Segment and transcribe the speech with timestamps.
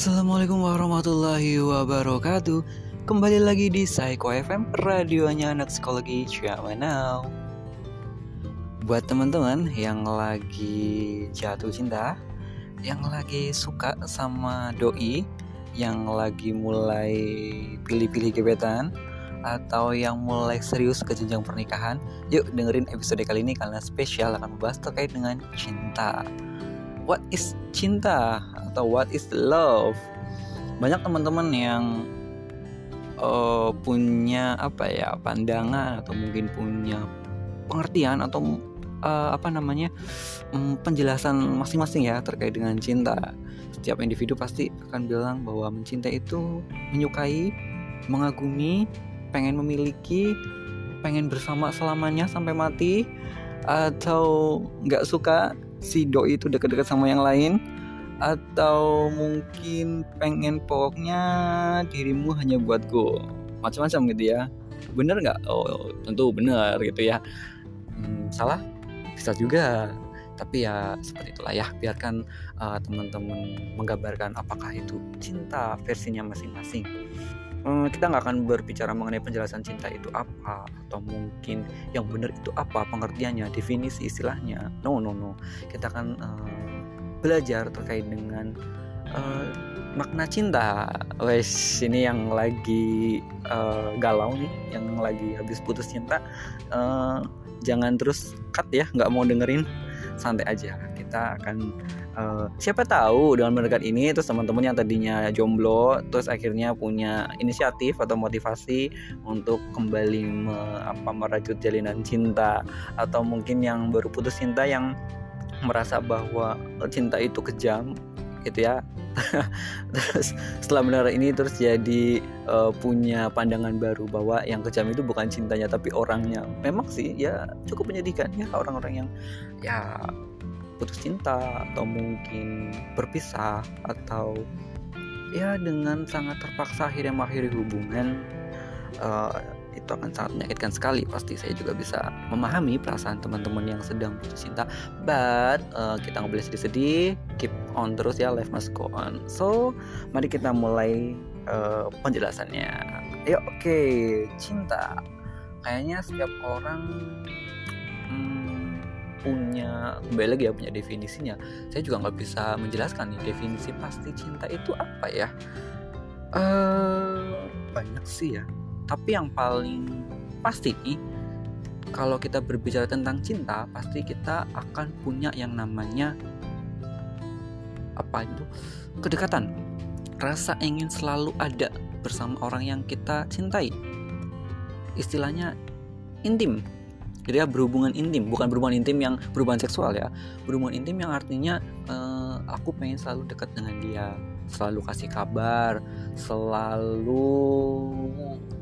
[0.00, 2.64] Assalamualaikum warahmatullahi wabarakatuh
[3.04, 6.24] Kembali lagi di Psycho FM Radionya anak psikologi
[6.80, 7.28] Now
[8.88, 12.16] Buat teman-teman yang lagi jatuh cinta
[12.80, 15.20] Yang lagi suka sama doi
[15.76, 17.12] Yang lagi mulai
[17.84, 18.96] pilih-pilih gebetan
[19.44, 21.96] atau yang mulai serius ke jenjang pernikahan,
[22.28, 26.28] yuk dengerin episode kali ini karena spesial akan membahas terkait dengan cinta.
[27.10, 28.38] What is cinta
[28.70, 29.98] atau what is love?
[30.78, 32.06] Banyak teman-teman yang
[33.18, 37.02] uh, punya apa ya pandangan atau mungkin punya
[37.66, 38.62] pengertian atau
[39.02, 39.90] uh, apa namanya
[40.54, 43.18] um, penjelasan masing-masing ya terkait dengan cinta.
[43.74, 46.62] Setiap individu pasti akan bilang bahwa mencintai itu
[46.94, 47.50] menyukai,
[48.06, 48.86] mengagumi,
[49.34, 50.30] pengen memiliki
[51.02, 53.02] pengen bersama selamanya sampai mati
[53.66, 57.60] atau nggak suka si doi itu deket-deket sama yang lain?
[58.20, 61.20] Atau mungkin pengen pokoknya
[61.88, 63.16] dirimu hanya buat gue
[63.64, 64.46] macam-macam gitu ya.
[64.92, 65.48] Bener nggak?
[65.48, 67.18] Oh tentu bener gitu ya.
[67.96, 68.60] Hmm, salah.
[69.16, 69.92] Bisa juga.
[70.36, 71.68] Tapi ya seperti itulah ya.
[71.80, 72.24] Biarkan
[72.60, 76.84] uh, teman-teman menggambarkan apakah itu cinta versinya masing-masing
[77.64, 82.88] kita nggak akan berbicara mengenai penjelasan cinta itu apa atau mungkin yang benar itu apa
[82.88, 84.72] pengertiannya definisi istilahnya.
[84.80, 85.36] No no no.
[85.68, 86.80] Kita akan uh,
[87.20, 88.56] belajar terkait dengan
[89.12, 89.44] uh,
[89.92, 90.88] makna cinta.
[91.20, 93.20] Wes ini yang lagi
[93.52, 96.24] uh, galau nih yang lagi habis putus cinta.
[96.72, 97.20] Uh,
[97.60, 99.68] jangan terus cut ya nggak mau dengerin.
[100.16, 100.80] Santai aja.
[100.96, 101.76] Kita akan
[102.16, 107.98] uh, siapa tahu dengan mendekat ini terus teman-teman yang tadinya jomblo terus akhirnya punya inisiatif
[108.00, 108.90] atau motivasi
[109.26, 112.62] untuk kembali me, apa merajut jalinan cinta
[112.96, 114.96] atau mungkin yang baru putus cinta yang
[115.60, 116.56] merasa bahwa
[116.88, 117.92] cinta itu kejam
[118.44, 118.80] gitu ya.
[119.92, 120.32] Terus
[120.64, 125.68] setelah mendengar ini terus jadi uh, punya pandangan baru bahwa yang kejam itu bukan cintanya
[125.68, 126.46] tapi orangnya.
[126.64, 129.08] Memang sih ya cukup menyedihkan ya orang-orang yang
[129.60, 129.98] ya
[130.80, 134.32] putus cinta atau mungkin berpisah atau
[135.36, 138.24] ya dengan sangat terpaksa akhirnya mengakhiri hubungan
[138.98, 139.30] uh,
[139.70, 141.02] itu akan sangat menyakitkan sekali.
[141.06, 144.66] Pasti saya juga bisa memahami perasaan teman-teman yang sedang putus cinta.
[145.06, 149.22] But uh, kita nggak boleh sedih-sedih keep on terus ya life must go on.
[149.30, 149.76] So
[150.10, 151.14] mari kita mulai
[151.46, 152.70] uh, penjelasannya.
[153.28, 154.26] Ya oke okay.
[154.40, 154.98] cinta.
[155.60, 156.88] Kayaknya setiap orang
[159.20, 161.34] punya kembali lagi ya punya definisinya.
[161.68, 165.28] Saya juga nggak bisa menjelaskan nih definisi pasti cinta itu apa ya?
[166.30, 168.44] Uh, banyak sih ya.
[168.88, 169.86] Tapi yang paling
[170.40, 170.98] pasti nih
[171.90, 176.16] kalau kita berbicara tentang cinta pasti kita akan punya yang namanya
[177.98, 178.44] apa itu?
[179.04, 179.52] Kedekatan.
[180.20, 181.72] Rasa ingin selalu ada
[182.04, 183.72] bersama orang yang kita cintai.
[184.96, 185.56] Istilahnya
[186.24, 186.60] intim
[187.30, 190.10] gitu ya berhubungan intim bukan berhubungan intim yang berhubungan seksual ya.
[190.44, 194.06] Berhubungan intim yang artinya uh, aku pengen selalu dekat dengan dia
[194.50, 195.78] selalu kasih kabar
[196.18, 197.22] selalu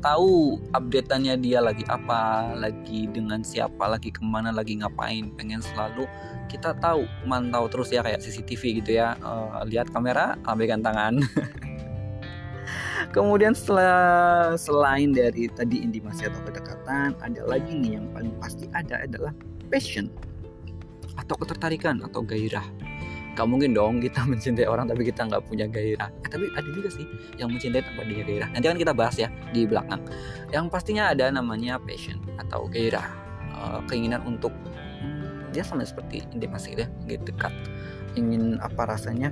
[0.05, 5.33] tahu updateannya dia lagi apa lagi dengan siapa lagi ke mana lagi ngapain.
[5.33, 6.05] Pengen selalu
[6.45, 9.17] kita tahu mantau terus ya kayak CCTV gitu ya.
[9.25, 11.17] Uh, lihat kamera ambilkan tangan
[13.09, 18.99] Kemudian setelah selain dari tadi intimasi atau kedekatan, ada lagi nih yang paling pasti ada
[19.01, 19.31] adalah
[19.71, 20.11] passion
[21.15, 22.65] atau ketertarikan atau gairah.
[23.37, 26.11] Gak mungkin dong kita mencintai orang tapi kita nggak punya gairah.
[26.25, 27.07] Eh, tapi ada juga sih
[27.39, 28.49] yang mencintai tanpa dia gairah.
[28.51, 30.03] Nanti kan kita bahas ya di belakang.
[30.51, 33.07] Yang pastinya ada namanya passion atau gairah,
[33.55, 34.51] uh, keinginan untuk
[34.99, 37.53] hmm, dia sama seperti intimasi ya, gitu dekat.
[38.17, 39.31] Ingin apa rasanya?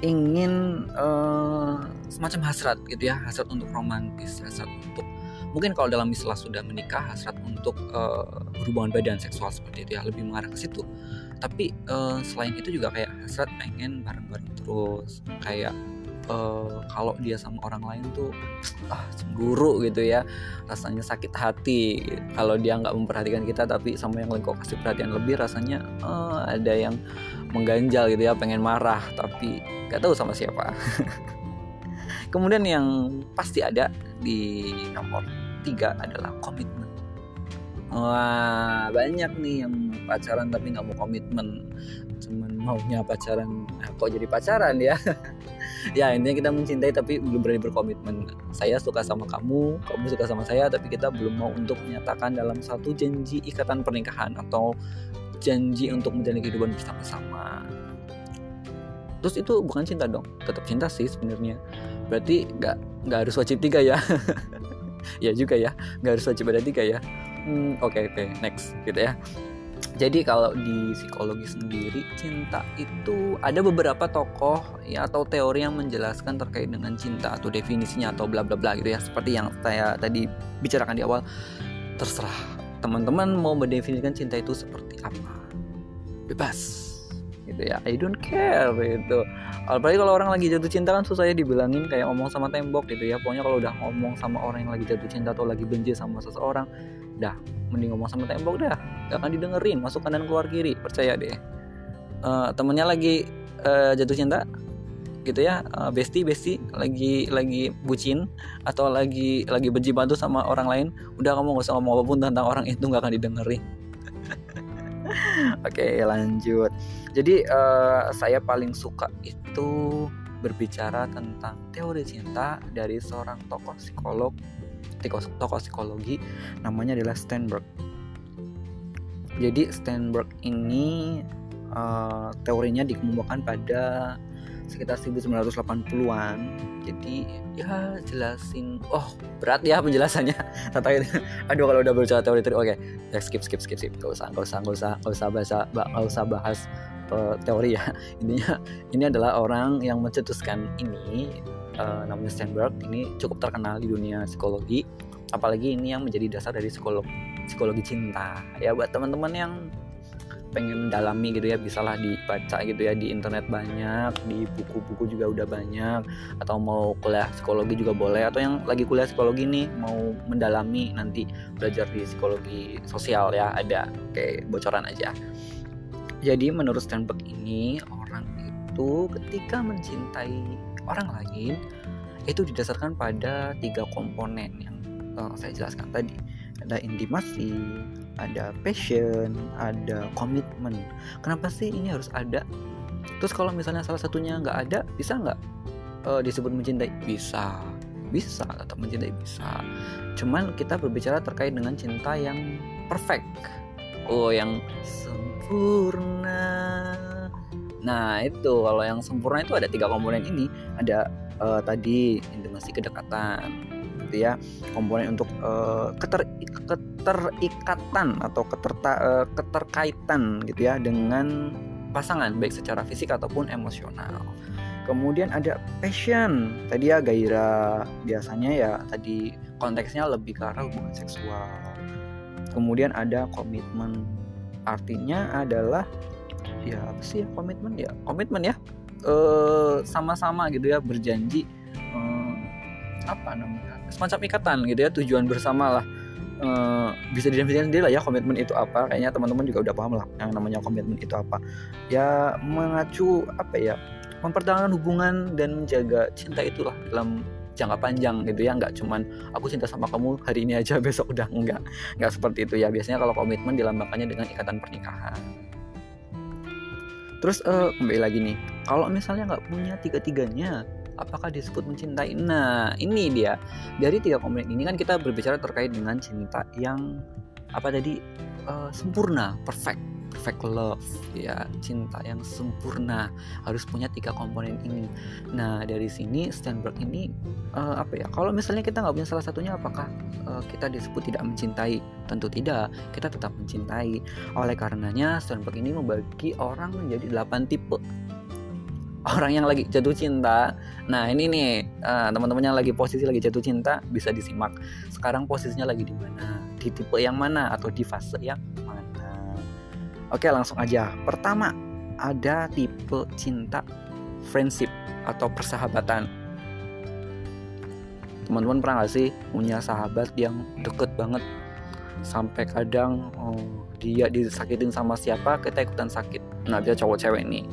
[0.00, 5.04] Ingin uh, semacam hasrat gitu ya hasrat untuk romantis hasrat untuk
[5.52, 10.02] mungkin kalau dalam istilah sudah menikah hasrat untuk uh, berhubungan badan seksual seperti itu ya
[10.06, 10.86] lebih mengarah ke situ.
[11.40, 15.74] Tapi uh, selain itu juga kayak hasrat pengen bareng-bareng terus kayak
[16.30, 18.30] uh, kalau dia sama orang lain tuh
[18.92, 20.22] ah cemburu gitu ya
[20.70, 22.06] rasanya sakit hati.
[22.38, 26.46] Kalau dia nggak memperhatikan kita tapi sama yang lain kok kasih perhatian lebih rasanya uh,
[26.46, 26.94] ada yang
[27.50, 30.70] mengganjal gitu ya pengen marah tapi nggak tahu sama siapa.
[32.32, 32.86] Kemudian yang
[33.34, 33.90] pasti ada
[34.22, 35.26] di nomor
[35.66, 36.86] tiga adalah komitmen.
[37.90, 39.74] Wah banyak nih yang
[40.06, 41.66] pacaran tapi nggak mau komitmen.
[42.22, 44.94] Cuman maunya pacaran nah, kok jadi pacaran ya?
[45.96, 48.28] Ya intinya kita mencintai tapi belum berani berkomitmen.
[48.52, 52.60] Saya suka sama kamu kamu suka sama saya tapi kita belum mau untuk menyatakan dalam
[52.60, 54.76] satu janji ikatan pernikahan atau
[55.40, 57.64] janji untuk menjalani kehidupan bersama-sama.
[59.20, 61.60] Terus itu bukan cinta dong tetap cinta sih sebenarnya.
[62.08, 62.76] Berarti nggak
[63.08, 63.98] nggak harus wajib tiga ya.
[65.16, 65.72] Ya juga ya
[66.04, 67.00] nggak harus wajib ada tiga ya.
[67.48, 69.16] Hmm, oke okay, oke okay, next gitu ya.
[69.96, 76.36] Jadi kalau di psikologi sendiri cinta itu ada beberapa tokoh ya atau teori yang menjelaskan
[76.36, 79.00] terkait dengan cinta atau definisinya atau bla bla bla gitu ya.
[79.00, 80.28] Seperti yang saya tadi
[80.60, 81.24] bicarakan di awal
[81.96, 85.32] terserah teman-teman mau mendefinisikan cinta itu seperti apa?
[86.28, 86.88] Bebas.
[87.48, 89.26] Gitu ya I don't care gitu.
[89.66, 93.06] Apalagi kalau orang lagi jatuh cinta kan susah ya dibilangin kayak ngomong sama tembok gitu
[93.10, 93.18] ya.
[93.22, 96.66] Pokoknya kalau udah ngomong sama orang yang lagi jatuh cinta atau lagi benci sama seseorang
[97.20, 97.36] dah
[97.70, 98.78] mending ngomong sama tembok dah.
[99.10, 100.78] Gak akan didengerin masuk kanan keluar kiri.
[100.78, 101.34] Percaya deh.
[102.20, 103.26] Uh, temennya lagi
[103.66, 104.46] uh, jatuh cinta
[105.30, 108.26] gitu ya uh, besti besti lagi lagi bucin
[108.66, 110.86] atau lagi lagi benci bantu sama orang lain
[111.22, 113.62] udah kamu gak usah ngomong apa pun tentang orang itu gak akan didengerin
[115.66, 116.70] oke lanjut
[117.14, 120.06] jadi uh, saya paling suka itu
[120.40, 124.32] berbicara tentang teori cinta dari seorang tokoh psikolog
[125.40, 126.20] tokoh psikologi
[126.60, 127.64] namanya adalah Steinberg.
[129.40, 131.20] Jadi Steinberg ini
[131.72, 134.16] uh, teorinya dikemukakan pada
[134.70, 136.38] sekitar 1980-an.
[136.86, 137.26] Jadi
[137.58, 139.10] ya jelasin oh
[139.42, 140.38] berat ya penjelasannya.
[141.50, 142.76] aduh kalau udah berbicara teori-teori oke, okay.
[143.10, 143.92] ya skip skip skip skip.
[143.98, 146.58] Gak usah gak usah gak usah gak usah bahasa gak usah bahas
[147.10, 147.84] uh, teori ya
[148.22, 148.62] intinya
[148.94, 151.42] ini adalah orang yang mencetuskan ini
[151.76, 154.86] uh, namanya Steinberg ini cukup terkenal di dunia psikologi
[155.30, 157.06] apalagi ini yang menjadi dasar dari psikolog
[157.46, 159.52] psikologi cinta ya buat teman-teman yang
[160.50, 165.46] pengen mendalami gitu ya bisalah dibaca gitu ya di internet banyak di buku-buku juga udah
[165.46, 166.00] banyak
[166.42, 171.24] atau mau kuliah psikologi juga boleh atau yang lagi kuliah psikologi nih mau mendalami nanti
[171.54, 175.14] belajar di psikologi sosial ya ada kayak bocoran aja
[176.20, 178.28] jadi menurut Steinberg ini orang
[178.70, 180.36] itu ketika mencintai
[180.84, 181.54] orang lain
[182.28, 184.76] itu didasarkan pada tiga komponen yang
[185.16, 186.16] uh, saya jelaskan tadi.
[186.60, 187.56] Ada intimasi,
[188.20, 190.76] ada passion, ada komitmen.
[191.24, 192.44] Kenapa sih ini harus ada?
[193.18, 195.38] Terus kalau misalnya salah satunya nggak ada, bisa nggak
[196.04, 196.92] uh, disebut mencintai?
[197.08, 197.64] Bisa,
[198.12, 199.64] bisa tetap mencintai bisa.
[200.20, 202.60] Cuman kita berbicara terkait dengan cinta yang
[202.92, 203.24] perfect.
[204.10, 206.42] Oh, yang sempurna.
[207.80, 210.52] Nah itu kalau yang sempurna itu ada tiga komponen ini.
[210.76, 211.08] Ada
[211.40, 213.79] uh, tadi intimasi kedekatan,
[214.10, 214.34] gitu ya.
[214.74, 216.26] Komponen untuk uh, keter
[216.58, 221.54] keterikatan atau keterta, uh, keterkaitan gitu ya dengan
[221.94, 224.26] pasangan baik secara fisik ataupun emosional.
[224.84, 229.30] Kemudian ada passion, tadi ya gairah biasanya ya tadi
[229.62, 231.46] konteksnya lebih ke arah hubungan seksual.
[232.50, 234.02] Kemudian ada komitmen
[234.66, 235.86] artinya adalah
[236.66, 238.54] ya apa sih ya komitmen ya komitmen ya
[239.86, 241.48] sama sama-sama gitu ya berjanji
[243.06, 243.78] apa namanya?
[243.88, 245.86] Semacam ikatan gitu ya tujuan bersama lah.
[246.40, 248.88] Uh, bisa didefinisikan sendiri lah ya komitmen itu apa.
[248.88, 251.36] Kayaknya teman-teman juga udah paham lah yang namanya komitmen itu apa.
[251.92, 253.76] Ya mengacu apa ya
[254.20, 257.24] mempertahankan hubungan dan menjaga cinta itulah dalam
[257.56, 258.56] jangka panjang gitu ya.
[258.56, 259.04] Nggak cuman
[259.36, 261.28] aku cinta sama kamu hari ini aja besok udah.
[261.28, 261.60] Enggak
[262.00, 262.72] nggak seperti itu ya.
[262.72, 265.20] Biasanya kalau komitmen dilambangkannya dengan ikatan pernikahan.
[267.20, 268.36] Terus uh, kembali lagi nih.
[268.64, 270.64] Kalau misalnya nggak punya tiga-tiganya
[271.00, 272.12] apakah disebut mencintai?
[272.14, 273.40] Nah ini dia.
[273.80, 277.00] Dari tiga komponen ini kan kita berbicara terkait dengan cinta yang
[277.50, 277.98] apa tadi
[278.46, 279.80] uh, sempurna perfect
[280.10, 280.84] perfect love
[281.16, 281.48] ya.
[281.64, 283.08] Cinta yang sempurna
[283.46, 284.84] harus punya tiga komponen ini.
[285.32, 287.08] Nah dari sini Steinberg ini
[287.56, 289.88] uh, apa ya kalau misalnya kita nggak punya salah satunya apakah
[290.28, 291.80] uh, kita disebut tidak mencintai?
[292.10, 294.02] Tentu tidak kita tetap mencintai.
[294.36, 297.80] Oleh karenanya Steinberg ini membagi orang menjadi delapan tipe
[299.08, 300.52] orang yang lagi jatuh cinta.
[300.88, 301.50] Nah ini nih
[301.84, 304.52] uh, teman-teman yang lagi posisi lagi jatuh cinta bisa disimak.
[304.92, 306.42] Sekarang posisinya lagi di mana?
[306.60, 308.36] Di tipe yang mana atau di fase yang
[310.10, 310.90] Oke, langsung aja.
[311.06, 311.54] Pertama,
[311.94, 313.62] ada tipe cinta
[314.34, 314.66] friendship
[315.06, 316.10] atau persahabatan.
[318.26, 321.22] Teman-teman pernah gak sih punya sahabat yang deket banget
[322.02, 326.50] sampai kadang oh, dia disakitin sama siapa kita ikutan sakit.
[326.50, 327.46] Nah, dia cowok cewek nih.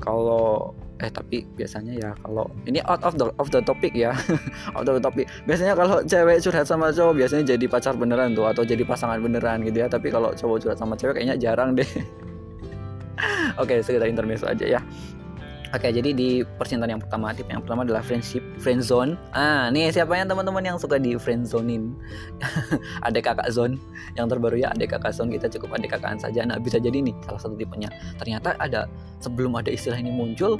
[0.00, 4.12] Kalau eh tapi biasanya ya kalau ini out of the of the topic ya.
[4.76, 5.28] Out of the topic.
[5.48, 9.64] Biasanya kalau cewek curhat sama cowok biasanya jadi pacar beneran tuh atau jadi pasangan beneran
[9.64, 9.88] gitu ya.
[9.88, 11.88] Tapi kalau cowok curhat sama cewek kayaknya jarang deh.
[13.60, 14.80] Oke okay, sekedar intermezzo aja ya
[15.70, 19.14] Oke, jadi di percintaan yang pertama, tipe yang pertama adalah friendship, friend zone.
[19.30, 21.94] Ah, nih siapa yang teman-teman yang suka di friend zonein?
[23.06, 23.78] ada kakak zone
[24.18, 26.42] yang terbaru ya, ada kakak zone kita cukup ada kakaan saja.
[26.42, 27.86] Nah, bisa jadi nih salah satu tipenya.
[28.18, 28.90] Ternyata ada
[29.22, 30.58] sebelum ada istilah ini muncul,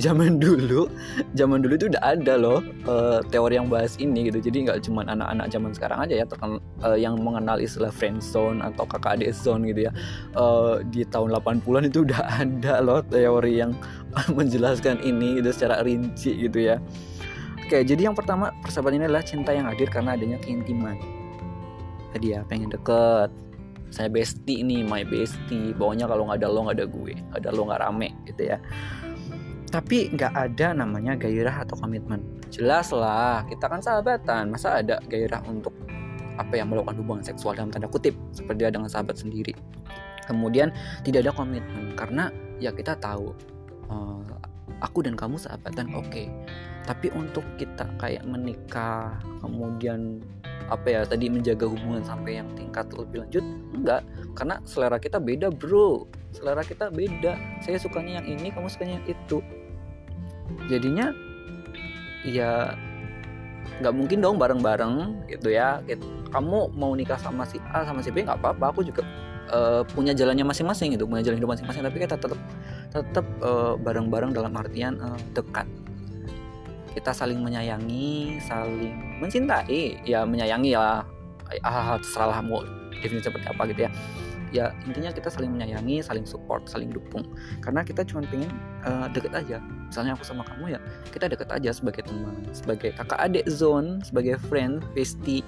[0.00, 0.88] zaman dulu
[1.36, 4.40] zaman dulu itu udah ada loh uh, teori yang bahas ini gitu.
[4.40, 8.64] Jadi nggak cuma anak-anak zaman sekarang aja ya terkenal uh, yang mengenal istilah friend zone
[8.64, 9.92] atau kakak adik zone gitu ya.
[10.32, 13.76] Uh, di tahun 80-an itu udah ada loh teori yang
[14.38, 16.80] menjelaskan ini gitu secara rinci gitu ya.
[17.60, 20.96] Oke jadi yang pertama persahabatan ini adalah cinta yang hadir karena adanya keintiman.
[22.10, 23.30] Tadi ya pengen deket.
[23.90, 25.74] Saya bestie ini my bestie.
[25.74, 27.14] Pokoknya kalau nggak ada lo nggak ada gue.
[27.14, 28.58] Nggak ada lo nggak rame gitu ya
[29.70, 32.18] tapi nggak ada namanya gairah atau komitmen.
[32.50, 34.50] Jelas lah kita kan sahabatan.
[34.50, 35.70] Masa ada gairah untuk
[36.34, 38.18] apa yang melakukan hubungan seksual dalam tanda kutip?
[38.34, 39.54] Seperti dia dengan sahabat sendiri.
[40.26, 40.74] Kemudian
[41.06, 41.94] tidak ada komitmen.
[41.94, 43.30] Karena ya kita tahu
[43.86, 44.26] uh,
[44.82, 46.10] aku dan kamu sahabatan oke.
[46.10, 46.26] Okay.
[46.80, 50.18] tapi untuk kita kayak menikah kemudian
[50.72, 53.44] apa ya tadi menjaga hubungan sampai yang tingkat lebih lanjut
[53.76, 54.02] enggak.
[54.34, 56.06] Karena selera kita beda bro.
[56.34, 57.38] Selera kita beda.
[57.62, 59.38] Saya sukanya yang ini kamu sukanya yang itu
[60.68, 61.12] jadinya
[62.26, 62.74] ya
[63.80, 65.80] nggak mungkin dong bareng-bareng gitu ya.
[66.30, 69.02] Kamu mau nikah sama si A sama si B nggak apa-apa aku juga
[69.50, 72.38] uh, punya jalannya masing-masing gitu punya jalan hidup masing-masing tapi kita tetap
[72.94, 75.66] tetap uh, bareng-bareng dalam artian uh, dekat.
[76.94, 81.02] Kita saling menyayangi saling mencintai ya menyayangi ya
[81.66, 82.62] ah terserah mau
[83.02, 83.90] definisi seperti apa gitu ya
[84.50, 87.26] ya intinya kita saling menyayangi saling support saling dukung.
[87.62, 88.50] Karena kita cuma pengen
[88.86, 89.58] uh, deket aja.
[89.62, 90.80] Misalnya aku sama kamu ya
[91.10, 95.42] kita deket aja sebagai teman sebagai kakak adik zone sebagai friend bestie.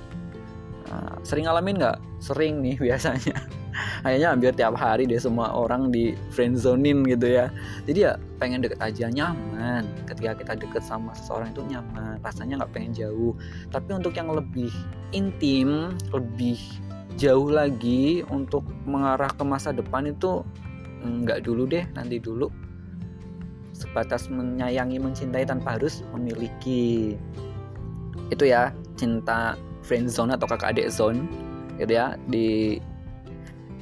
[0.91, 1.99] Uh, sering ngalamin nggak?
[2.19, 3.39] Sering nih biasanya.
[4.05, 7.49] Kayaknya hampir tiap hari deh semua orang di friend zonein gitu ya.
[7.89, 9.89] Jadi ya pengen deket aja nyaman.
[10.05, 13.33] Ketika kita deket sama seseorang itu nyaman rasanya nggak pengen jauh.
[13.73, 14.69] Tapi untuk yang lebih
[15.17, 16.61] intim lebih
[17.17, 20.45] jauh lagi untuk mengarah ke masa depan itu
[21.03, 22.49] nggak dulu deh nanti dulu.
[23.73, 27.17] Sebatas menyayangi mencintai tanpa harus memiliki.
[28.31, 31.27] Itu ya cinta friend zone atau kakak adik zone.
[31.81, 32.79] Gitu ya di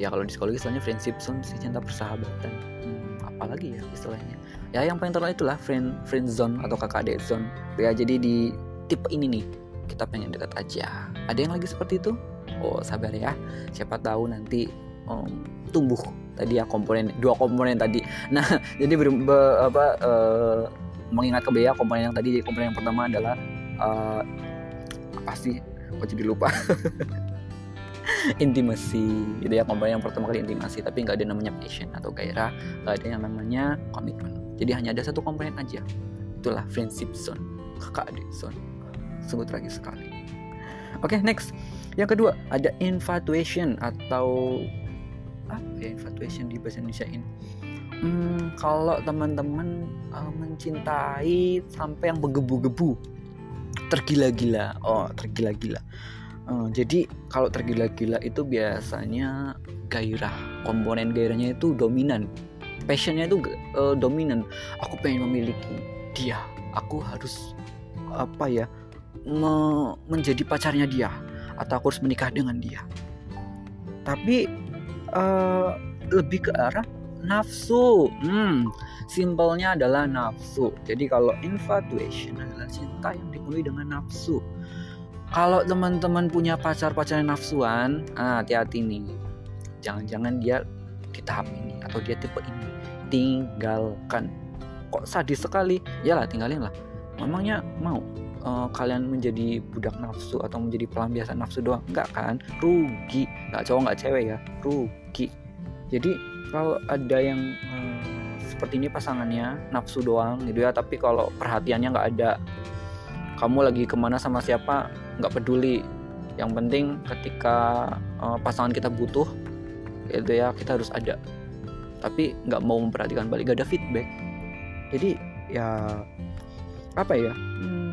[0.01, 2.53] ya kalau di psikologi istilahnya friendship zone sih cinta persahabatan.
[2.81, 4.37] Hmm, apalagi ya istilahnya?
[4.73, 7.45] Ya yang paling terkenal itulah friend friend zone atau kakak adik zone.
[7.77, 8.57] Ya jadi di
[8.89, 9.45] tipe ini nih
[9.93, 11.11] kita pengen dekat aja.
[11.29, 12.17] Ada yang lagi seperti itu
[12.61, 13.33] oh sabar ya.
[13.73, 14.69] Siapa tahu nanti
[15.09, 16.01] um, tumbuh
[16.39, 18.01] tadi ya komponen dua komponen tadi.
[18.33, 18.45] Nah
[18.81, 20.61] jadi ber, be, apa uh,
[21.11, 22.41] mengingat ke Bea komponen yang tadi.
[22.41, 23.35] Komponen yang pertama adalah
[23.81, 24.23] uh,
[25.25, 25.59] apa sih?
[25.91, 26.49] Kok jadi lupa?
[28.45, 29.07] Intimasi.
[29.43, 32.51] Gitu ya komponen yang pertama kali intimasi tapi nggak ada namanya passion atau gairah
[32.85, 34.33] nggak ada yang namanya komitmen.
[34.61, 35.81] Jadi hanya ada satu komponen aja.
[36.41, 38.57] Itulah friendship zone kakak adik zone.
[39.25, 40.07] Sungguh tragis sekali.
[41.01, 41.57] Oke okay, next
[42.01, 44.61] yang kedua ada infatuation atau
[45.53, 47.27] apa ya infatuation di bahasa Indonesia ini?
[48.01, 49.85] Hmm, kalau teman-teman
[50.17, 52.97] uh, mencintai sampai yang bergebu-gebu
[53.93, 54.81] tergila-gila.
[54.81, 55.85] Oh tergila-gila.
[56.49, 59.53] Uh, jadi kalau tergila-gila itu biasanya
[59.93, 60.33] gairah.
[60.65, 62.25] Komponen gairahnya itu dominan.
[62.89, 63.45] Passionnya itu
[63.77, 64.49] uh, dominan.
[64.81, 65.77] Aku pengen memiliki
[66.17, 66.41] dia.
[66.73, 67.53] Aku harus
[68.17, 68.65] apa ya
[69.29, 69.53] me
[70.09, 71.13] menjadi pacarnya dia
[71.61, 72.81] atau aku harus menikah dengan dia.
[74.09, 74.49] Tapi
[75.13, 75.77] uh,
[76.09, 76.89] lebih ke arah
[77.21, 78.09] nafsu.
[78.25, 78.73] Hmm
[79.11, 80.71] simpelnya adalah nafsu.
[80.87, 84.39] Jadi kalau infatuation adalah cinta yang dipenuhi dengan nafsu.
[85.35, 89.03] Kalau teman-teman punya pacar-pacar nafsuan ah, hati-hati nih.
[89.83, 90.63] Jangan-jangan dia
[91.11, 92.67] di tahap ini atau dia tipe ini.
[93.11, 94.31] Tinggalkan.
[94.95, 95.83] Kok sadis sekali?
[96.07, 96.75] Ya lah tinggalin lah.
[97.19, 97.99] Memangnya mau
[98.45, 101.83] uh, kalian menjadi budak nafsu atau menjadi pelampiasan nafsu doang?
[101.91, 102.37] Enggak kan?
[102.61, 103.29] Rugi.
[103.53, 104.39] Nggak cowok nggak cewek ya?
[104.65, 105.27] Rugi.
[105.91, 106.13] Jadi
[106.51, 108.01] kalau ada yang uh,
[108.43, 112.31] seperti ini pasangannya nafsu doang gitu ya tapi kalau perhatiannya nggak ada
[113.39, 115.81] kamu lagi ke mana sama siapa nggak peduli.
[116.39, 117.89] Yang penting ketika
[118.21, 119.29] uh, pasangan kita butuh
[120.11, 121.17] itu ya kita harus ada.
[122.01, 124.09] Tapi nggak mau memperhatikan balik gak ada feedback.
[124.91, 125.17] Jadi
[125.53, 126.01] ya
[126.97, 127.33] apa ya?
[127.33, 127.90] Hmm,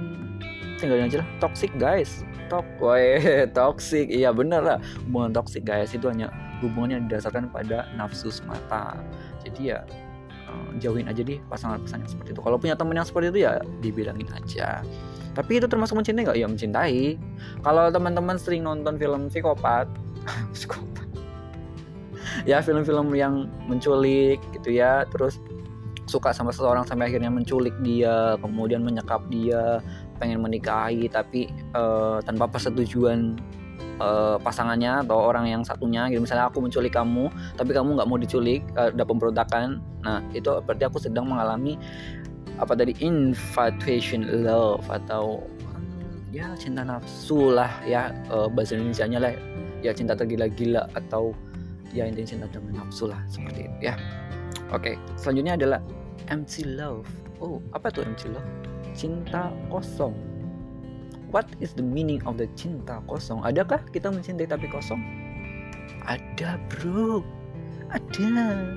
[0.77, 1.27] tinggalin aja lah.
[1.41, 2.24] Toxic guys.
[2.48, 3.19] Tok woi
[3.57, 4.07] toxic.
[4.07, 4.77] Iya bener lah.
[5.10, 6.31] Hubungan toxic guys itu hanya
[6.62, 8.98] hubungan yang didasarkan pada nafsu semata.
[9.43, 9.84] Jadi ya
[10.50, 12.41] uh, jauhin aja deh pasangan-pasangan yang seperti itu.
[12.41, 14.81] Kalau punya temen yang seperti itu ya dibilangin aja.
[15.38, 16.38] Tapi itu termasuk mencintai nggak?
[16.39, 17.01] Ya mencintai.
[17.62, 19.86] Kalau teman-teman sering nonton film psikopat
[20.55, 21.05] psikopat.
[22.46, 25.05] Ya film-film yang menculik gitu ya.
[25.13, 25.38] Terus
[26.07, 29.84] suka sama seseorang sampai akhirnya menculik dia kemudian menyekap dia
[30.17, 31.47] pengen menikahi tapi
[31.77, 33.38] uh, tanpa persetujuan
[34.01, 36.21] uh, pasangannya atau orang yang satunya gitu.
[36.24, 39.81] Misalnya aku menculik kamu tapi kamu nggak mau diculik uh, ada pemberontakan.
[40.01, 41.77] Nah itu berarti aku sedang mengalami
[42.57, 45.45] apa tadi infatuation love atau
[46.33, 49.33] ya cinta nafsu lah ya uh, bahasa Indonesia nya lah.
[49.86, 51.38] Ya cinta tergila-gila atau
[51.93, 53.95] ya intinya cinta dengan nafsu lah seperti itu ya.
[54.74, 55.79] Oke selanjutnya adalah
[56.27, 57.05] empty love.
[57.38, 58.50] Oh apa tuh empty love
[58.98, 60.18] cinta kosong
[61.30, 65.00] what is the meaning of the cinta kosong adakah kita mencintai tapi kosong
[66.10, 67.22] ada bro
[67.94, 68.68] ada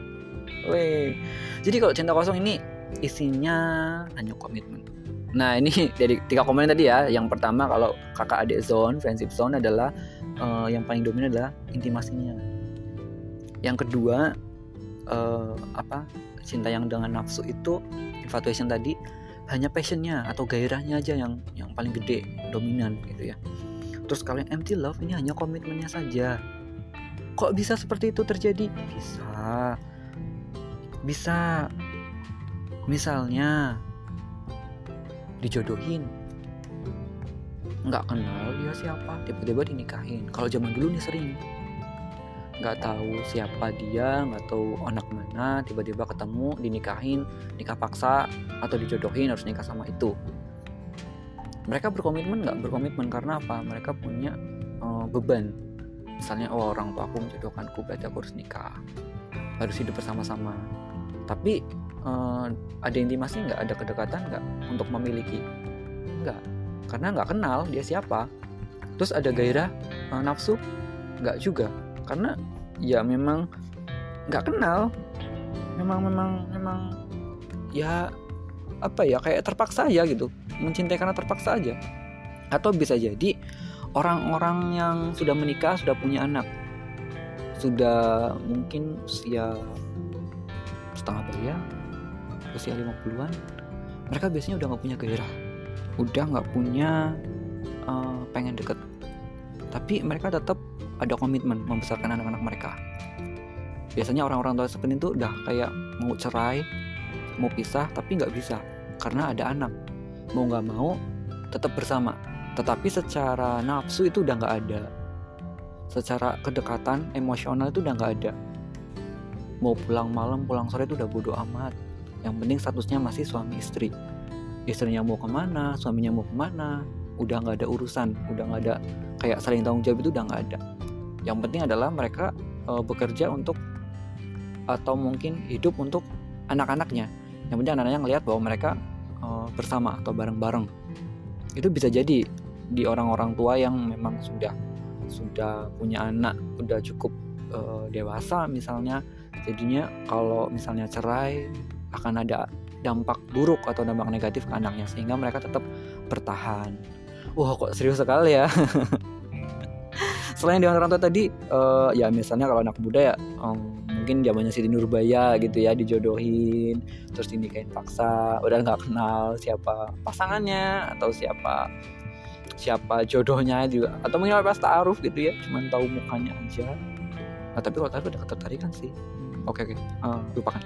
[0.69, 1.17] Weh.
[1.65, 2.61] Jadi kalau cinta kosong ini
[3.00, 3.57] isinya
[4.19, 4.85] hanya komitmen.
[5.33, 7.07] Nah ini dari tiga komen tadi ya.
[7.09, 9.95] Yang pertama kalau kakak adik zone, friendship zone adalah
[10.43, 12.37] uh, yang paling dominan adalah intimasinya.
[13.65, 14.35] Yang kedua
[15.09, 16.05] uh, apa
[16.45, 17.79] cinta yang dengan nafsu itu
[18.25, 18.97] infatuation tadi
[19.50, 22.23] hanya passionnya atau gairahnya aja yang yang paling gede
[22.54, 23.37] dominan gitu ya.
[24.07, 26.38] Terus kalau yang empty love ini hanya komitmennya saja.
[27.35, 28.71] Kok bisa seperti itu terjadi?
[28.71, 29.75] Bisa.
[31.02, 31.66] Bisa
[32.87, 33.78] misalnya
[35.40, 36.04] dijodohin
[37.80, 41.28] nggak kenal dia siapa tiba-tiba dinikahin kalau zaman dulu nih sering
[42.61, 47.25] nggak tahu siapa dia nggak tahu anak mana tiba-tiba ketemu dinikahin
[47.57, 48.29] nikah paksa
[48.61, 50.12] atau dijodohin harus nikah sama itu.
[51.64, 52.61] Mereka berkomitmen nggak?
[52.61, 53.64] Berkomitmen karena apa?
[53.64, 54.37] Mereka punya
[54.85, 55.52] uh, beban.
[56.21, 58.76] Misalnya oh orang tua aku menjodohkanku berarti aku harus nikah.
[59.57, 60.52] Harus hidup bersama-sama.
[61.25, 61.64] Tapi
[62.05, 62.52] uh,
[62.85, 63.61] ada intimasi nggak?
[63.61, 64.45] Ada kedekatan nggak?
[64.69, 65.40] Untuk memiliki?
[66.25, 66.40] Nggak.
[66.93, 68.29] Karena nggak kenal dia siapa.
[69.00, 69.69] Terus ada gairah
[70.12, 70.61] uh, nafsu?
[71.21, 71.69] Nggak juga.
[72.09, 72.35] Karena
[72.80, 73.46] ya memang
[74.28, 74.92] nggak kenal.
[75.76, 76.78] Memang memang memang
[77.72, 78.12] ya
[78.80, 80.28] apa ya kayak terpaksa aja gitu.
[80.60, 81.76] Mencintai karena terpaksa aja.
[82.50, 83.38] Atau bisa jadi
[83.94, 86.44] orang-orang yang sudah menikah sudah punya anak.
[87.60, 89.52] Sudah mungkin usia
[90.97, 91.60] setengah bayar
[92.50, 93.30] usia 50-an
[94.10, 95.30] mereka biasanya udah nggak punya gairah.
[96.02, 97.14] Udah nggak punya
[97.86, 98.75] uh, pengen deket.
[99.71, 100.58] Tapi mereka tetap
[101.00, 102.71] ada komitmen membesarkan anak-anak mereka.
[103.97, 106.63] Biasanya orang-orang tua seperti itu udah kayak mau cerai
[107.41, 108.60] mau pisah tapi nggak bisa
[109.00, 109.73] karena ada anak.
[110.36, 110.95] Mau nggak mau
[111.50, 112.15] tetap bersama.
[112.54, 114.82] Tetapi secara nafsu itu udah nggak ada.
[115.91, 118.32] Secara kedekatan emosional itu udah nggak ada.
[119.58, 121.75] Mau pulang malam pulang sore itu udah bodoh amat.
[122.23, 123.91] Yang penting statusnya masih suami istri.
[124.69, 126.84] Istrinya mau ke mana suaminya mau ke mana
[127.21, 128.75] udah nggak ada urusan udah nggak ada
[129.21, 130.58] kayak saling tanggung jawab itu udah nggak ada
[131.25, 132.33] yang penting adalah mereka
[132.65, 133.56] e, bekerja untuk
[134.69, 136.04] atau mungkin hidup untuk
[136.49, 137.11] anak-anaknya
[137.50, 138.71] yang penting anak-anaknya ngelihat bahwa mereka
[139.21, 140.67] e, bersama atau bareng-bareng
[141.59, 142.25] itu bisa jadi
[142.71, 144.54] di orang-orang tua yang memang sudah
[145.11, 147.11] sudah punya anak udah cukup
[147.50, 147.59] e,
[147.91, 149.02] dewasa misalnya
[149.43, 151.50] jadinya kalau misalnya cerai
[151.91, 152.47] akan ada
[152.80, 155.61] dampak buruk atau dampak negatif ke anaknya sehingga mereka tetap
[156.09, 156.73] bertahan.
[157.37, 158.49] Wah kok serius sekali ya.
[160.41, 164.49] Selain di orang tua tadi, uh, ya misalnya kalau anak muda ya um, mungkin zamannya
[164.49, 166.81] Siti Nurbaya gitu ya dijodohin,
[167.13, 171.69] terus dinikahin paksa, udah nggak kenal siapa pasangannya atau siapa
[172.57, 176.73] siapa jodohnya juga atau mungkin pas taaruf gitu ya, cuman tahu mukanya aja.
[177.53, 178.89] Nah, tapi kalau taaruf ada ketertarikan sih.
[179.45, 180.65] Oke oke, uh, lupakan.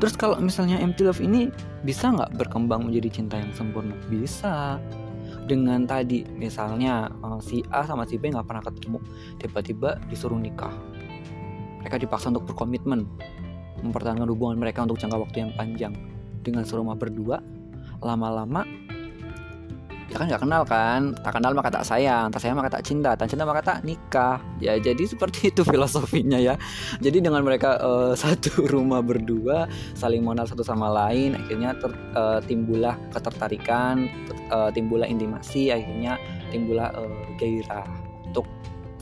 [0.00, 1.52] Terus kalau misalnya empty love ini
[1.84, 3.92] bisa nggak berkembang menjadi cinta yang sempurna?
[4.08, 4.80] Bisa.
[5.44, 8.98] Dengan tadi misalnya eh, si A sama si B nggak pernah ketemu,
[9.40, 10.72] tiba-tiba disuruh nikah.
[11.84, 13.04] Mereka dipaksa untuk berkomitmen,
[13.84, 15.94] mempertahankan hubungan mereka untuk jangka waktu yang panjang.
[16.44, 17.40] Dengan serumah berdua,
[18.00, 18.64] lama-lama
[20.14, 21.00] ya kan nggak kenal kan?
[21.26, 24.38] Tak kenal maka tak sayang tak sayang maka tak cinta tak cinta maka tak nikah.
[24.62, 26.54] Ya jadi seperti itu filosofinya ya.
[27.02, 29.66] Jadi dengan mereka uh, satu rumah berdua
[29.98, 34.06] saling mengenal satu sama lain akhirnya ter, uh, timbullah ketertarikan
[34.54, 36.14] uh, timbullah intimasi akhirnya
[36.54, 37.82] timbullah uh, gairah
[38.30, 38.46] untuk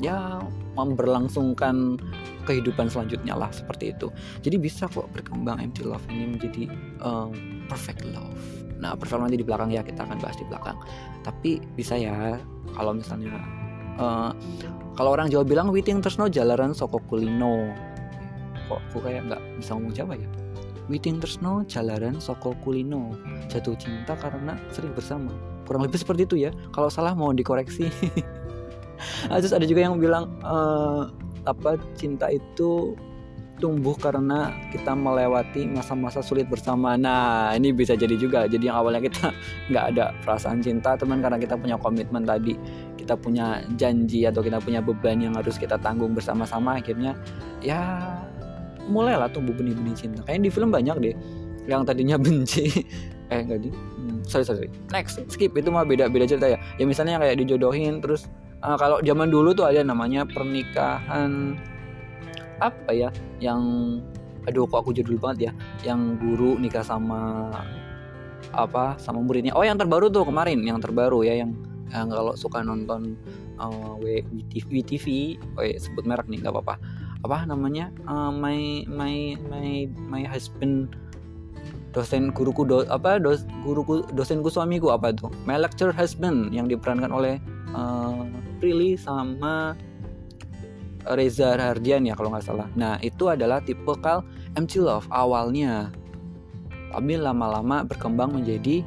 [0.00, 0.40] ya
[0.72, 2.00] memberlangsungkan
[2.48, 4.08] kehidupan selanjutnya lah seperti itu.
[4.40, 6.72] Jadi bisa kok berkembang empty love ini menjadi
[7.04, 7.28] uh,
[7.68, 10.74] perfect love Nah, performa nanti di belakang ya kita akan bahas di belakang.
[11.22, 12.34] Tapi bisa ya
[12.74, 13.38] kalau misalnya
[14.02, 14.34] uh,
[14.98, 17.70] kalau orang Jawa bilang witing tersno jalaran soko kulino.
[18.66, 20.28] Kok aku kayak nggak bisa ngomong Jawa ya?
[20.90, 23.14] Witing tersno jalaran soko kulino.
[23.46, 25.30] Jatuh cinta karena sering bersama.
[25.62, 26.50] Kurang lebih seperti itu ya.
[26.74, 27.86] Kalau salah mau dikoreksi.
[29.30, 31.06] nah, terus ada juga yang bilang uh,
[31.46, 32.98] apa cinta itu
[33.60, 36.96] tumbuh karena kita melewati masa-masa sulit bersama.
[36.96, 38.48] Nah, ini bisa jadi juga.
[38.48, 39.30] Jadi yang awalnya kita
[39.70, 42.56] nggak ada perasaan cinta, teman karena kita punya komitmen tadi,
[42.96, 46.80] kita punya janji atau kita punya beban yang harus kita tanggung bersama-sama.
[46.80, 47.16] Akhirnya
[47.62, 47.80] ya
[48.88, 50.20] mulailah tumbuh benih-benih cinta.
[50.26, 51.16] Kayaknya di film banyak deh
[51.66, 52.66] yang tadinya benci
[53.32, 56.84] eh enggak di hmm, sorry sorry next skip itu mah beda beda cerita ya ya
[56.84, 58.28] misalnya kayak dijodohin terus
[58.60, 61.56] uh, kalau zaman dulu tuh ada namanya pernikahan
[62.62, 63.08] apa ya
[63.42, 63.62] yang
[64.46, 65.52] aduh kok aku jadul banget ya
[65.86, 67.50] yang guru nikah sama
[68.52, 69.54] apa sama muridnya.
[69.56, 71.56] Oh yang terbaru tuh kemarin yang terbaru ya yang,
[71.94, 73.16] yang kalau suka nonton
[73.56, 75.06] uh, WTV, WTV
[75.56, 76.76] oh ya, sebut merek nih nggak apa-apa.
[77.22, 77.94] Apa namanya?
[78.04, 80.90] Uh, my my my my husband
[81.92, 85.28] dosen guruku do, apa dos, guruku dosenku suamiku apa itu?
[85.46, 87.38] My lecture husband yang diperankan oleh
[87.76, 88.26] uh,
[88.58, 89.76] Prilly sama
[91.06, 92.68] Reza Hardian ya kalau nggak salah.
[92.78, 94.22] Nah itu adalah tipe kal
[94.54, 95.90] MC Love awalnya,
[96.94, 98.86] tapi lama-lama berkembang menjadi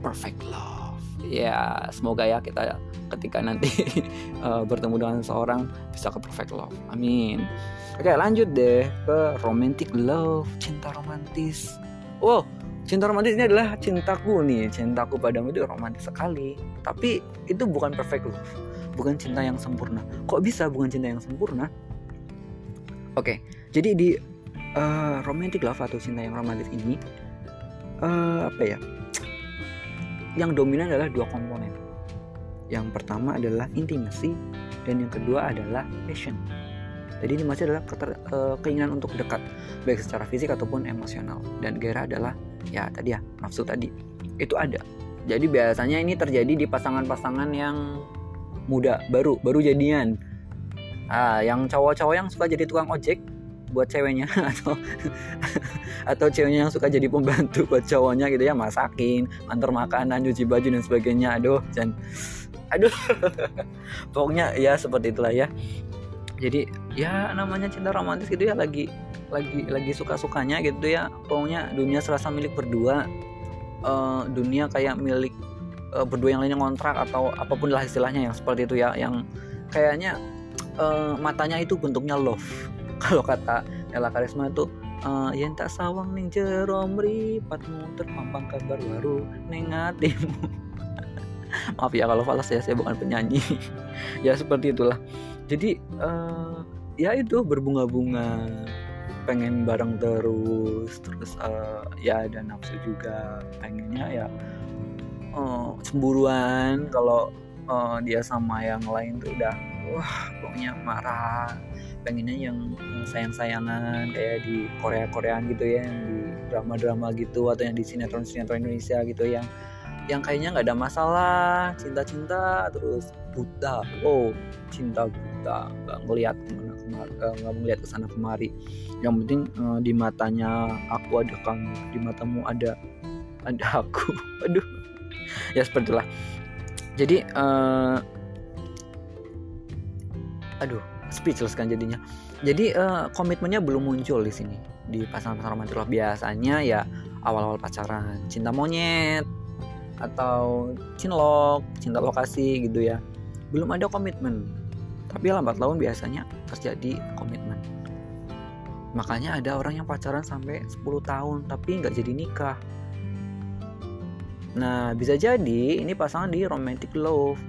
[0.00, 1.02] Perfect Love.
[1.22, 2.76] Ya semoga ya kita
[3.12, 3.70] ketika nanti
[4.42, 6.74] uh, bertemu dengan seorang bisa ke Perfect Love.
[6.90, 7.44] Amin.
[8.00, 11.76] Oke lanjut deh ke Romantic Love, cinta romantis.
[12.22, 12.46] Wow,
[12.88, 16.56] cinta romantis ini adalah cintaku nih, cintaku padamu itu romantis sekali.
[16.80, 17.20] Tapi
[17.50, 20.04] itu bukan perfect love bukan cinta yang sempurna.
[20.28, 21.68] Kok bisa bukan cinta yang sempurna?
[23.16, 24.08] Oke, jadi di
[24.72, 26.96] uh, romantic love atau cinta yang romantis ini
[28.00, 28.78] uh, apa ya?
[30.32, 31.68] Yang dominan adalah dua komponen.
[32.72, 34.32] Yang pertama adalah intimacy
[34.88, 36.32] dan yang kedua adalah passion.
[37.20, 39.38] Jadi intimasi adalah keter, uh, keinginan untuk dekat
[39.86, 42.34] baik secara fisik ataupun emosional dan gairah adalah
[42.72, 43.92] ya tadi ya nafsu tadi
[44.40, 44.80] itu ada.
[45.30, 48.02] Jadi biasanya ini terjadi di pasangan-pasangan yang
[48.66, 50.18] muda baru baru jadian.
[51.10, 53.20] Ah yang cowok-cowok yang suka jadi tukang ojek
[53.72, 54.76] buat ceweknya atau
[56.04, 60.68] atau ceweknya yang suka jadi pembantu buat cowoknya gitu ya masakin antar makanan cuci baju
[60.68, 61.28] dan sebagainya.
[61.40, 61.96] Aduh dan
[62.70, 62.92] aduh.
[64.14, 65.48] Pokoknya ya seperti itulah ya.
[66.38, 68.90] Jadi ya namanya cinta romantis gitu ya lagi
[69.32, 71.08] lagi lagi suka sukanya gitu ya.
[71.26, 73.08] Pokoknya dunia serasa milik berdua.
[73.82, 75.34] Uh, dunia kayak milik
[75.94, 79.24] uh, berdua yang lainnya ngontrak atau apa pun lah istilahnya yang seperti itu ya yang
[79.72, 80.16] kayaknya
[80.76, 82.44] uh, matanya itu bentuknya love.
[83.02, 84.68] Kalau kata Ella Karisma itu
[85.04, 89.68] uh, yang tak sawang ning jero mripatmu terpampang kabar baru ning
[91.76, 93.40] maaf ya kalau falas ya saya bukan penyanyi.
[94.24, 94.96] Ya seperti itulah.
[95.46, 96.64] Jadi uh,
[96.96, 98.48] ya itu berbunga-bunga
[99.28, 104.26] pengen bareng terus terus uh, ya ada nafsu juga pengennya ya
[105.36, 107.32] uh, cemburuan kalau
[107.66, 109.54] uh, dia sama yang lain tuh udah
[109.92, 111.50] wah pokoknya marah.
[112.02, 112.58] Pengennya yang
[113.06, 116.18] sayang-sayangan kayak di Korea Koreaan gitu ya yang di
[116.50, 119.46] drama-drama gitu atau yang di sinetron sinetron Indonesia gitu yang
[120.10, 121.70] yang kayaknya nggak ada masalah.
[121.78, 123.86] Cinta-cinta terus buta.
[124.02, 124.34] Oh
[124.74, 125.70] cinta buta.
[125.70, 128.48] Nggak ngelihat ke mana kemari nggak ngelihat ke sana kemari.
[128.98, 129.40] Yang penting
[129.86, 132.74] di matanya aku ada kamu di matamu ada
[133.46, 134.10] ada aku.
[134.50, 134.81] Aduh
[135.56, 136.06] ya seperti itulah.
[136.96, 137.98] Jadi uh,
[140.60, 142.00] aduh speechless kan jadinya.
[142.42, 144.56] Jadi uh, komitmennya belum muncul di sini
[144.90, 146.80] di pasangan-pasangan romantis loh biasanya ya
[147.22, 149.22] awal-awal pacaran cinta monyet
[150.02, 152.98] atau cinlok cinta lokasi gitu ya.
[153.54, 154.48] Belum ada komitmen.
[155.12, 157.60] Tapi lambat laun biasanya terjadi komitmen.
[158.92, 162.56] Makanya ada orang yang pacaran sampai 10 tahun tapi nggak jadi nikah
[164.52, 167.40] Nah, bisa jadi ini pasangan di romantic love.